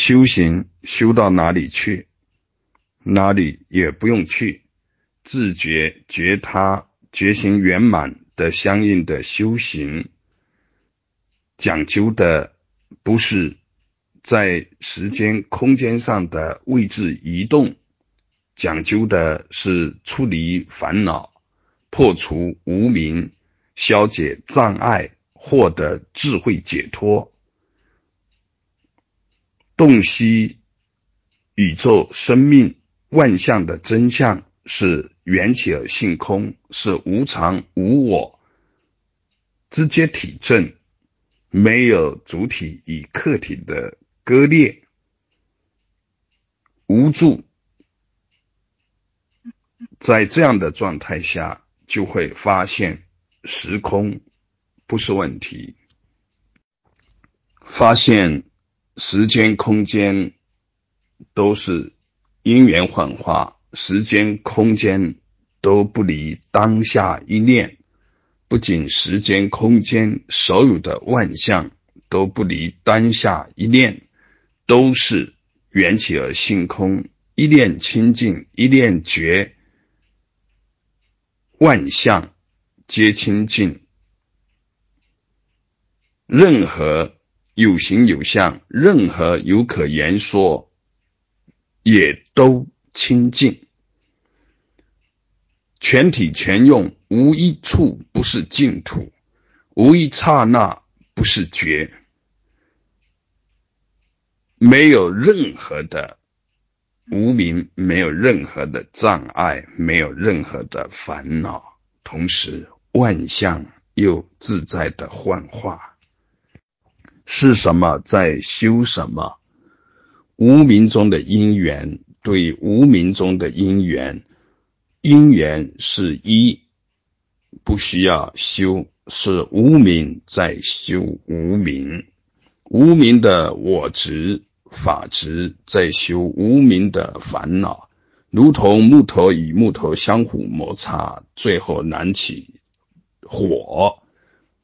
[0.00, 2.08] 修行修到哪里去，
[3.02, 4.62] 哪里也不用去，
[5.24, 10.08] 自觉觉他觉醒圆满的相应的修行，
[11.58, 12.54] 讲究的
[13.02, 13.58] 不是
[14.22, 17.76] 在时间空间上的位置移动，
[18.56, 21.30] 讲究的是处理烦恼，
[21.90, 23.32] 破除无明，
[23.76, 27.30] 消解障碍，获得智慧解脱。
[29.80, 30.58] 洞悉
[31.54, 32.76] 宇宙生命
[33.08, 38.38] 万象的真相是缘起而性空，是无常无我，
[39.70, 40.74] 直接体证，
[41.48, 44.82] 没有主体与客体的割裂，
[46.86, 47.42] 无助。
[49.98, 53.04] 在这样的状态下，就会发现
[53.44, 54.20] 时空
[54.86, 55.74] 不是问题，
[57.64, 58.44] 发现。
[59.00, 60.34] 时间、空间
[61.32, 61.94] 都是
[62.42, 65.14] 因缘幻化，时间、空间
[65.62, 67.78] 都不离当下一念。
[68.46, 71.70] 不仅时间、空间所有的万象
[72.10, 74.06] 都不离当下一念，
[74.66, 75.32] 都是
[75.70, 79.56] 缘起而性空，一念清净，一念绝，
[81.56, 82.34] 万象
[82.86, 83.80] 皆清净，
[86.26, 87.16] 任何。
[87.54, 90.70] 有形有相，任何有可言说，
[91.82, 93.66] 也都清净，
[95.80, 99.12] 全体全用，无一处不是净土，
[99.74, 100.82] 无一刹那
[101.14, 101.90] 不是觉，
[104.56, 106.18] 没有任何的
[107.10, 115.98] 无名，没有任何的障碍，没有任何的烦恼，同时万象又自在的幻化。
[117.32, 119.38] 是什么在修什么？
[120.34, 124.24] 无名中的因缘对无名中的因缘，
[125.00, 126.62] 因缘是一，
[127.62, 132.06] 不需要修，是无名在修无名，
[132.64, 137.90] 无名的我执法执在修无名的烦恼，
[138.28, 142.54] 如同木头与木头相互摩擦，最后燃起
[143.22, 144.02] 火。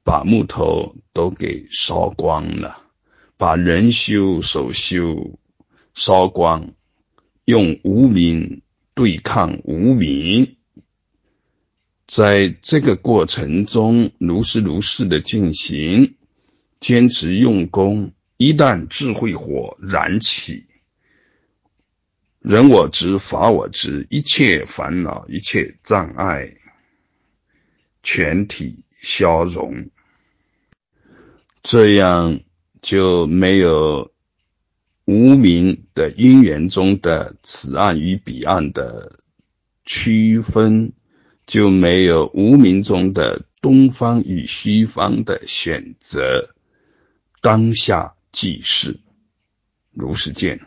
[0.07, 2.81] 把木头都给烧光了，
[3.37, 5.41] 把人修手修
[5.95, 6.75] 烧光，
[7.45, 8.63] 用无名
[8.95, 10.59] 对抗无名，
[12.07, 16.15] 在这个过程中如是如是的进行，
[16.79, 20.67] 坚持用功，一旦智慧火燃起，
[22.39, 26.55] 人我执法我执，一切烦恼一切障碍
[28.05, 29.91] 全体消融。
[31.69, 32.39] 这样
[32.81, 34.13] 就没有
[35.05, 39.19] 无名的因缘中的此岸与彼岸的
[39.85, 40.93] 区分，
[41.45, 46.55] 就没有无名中的东方与西方的选择。
[47.41, 49.01] 当下即是，
[49.91, 50.61] 如是见。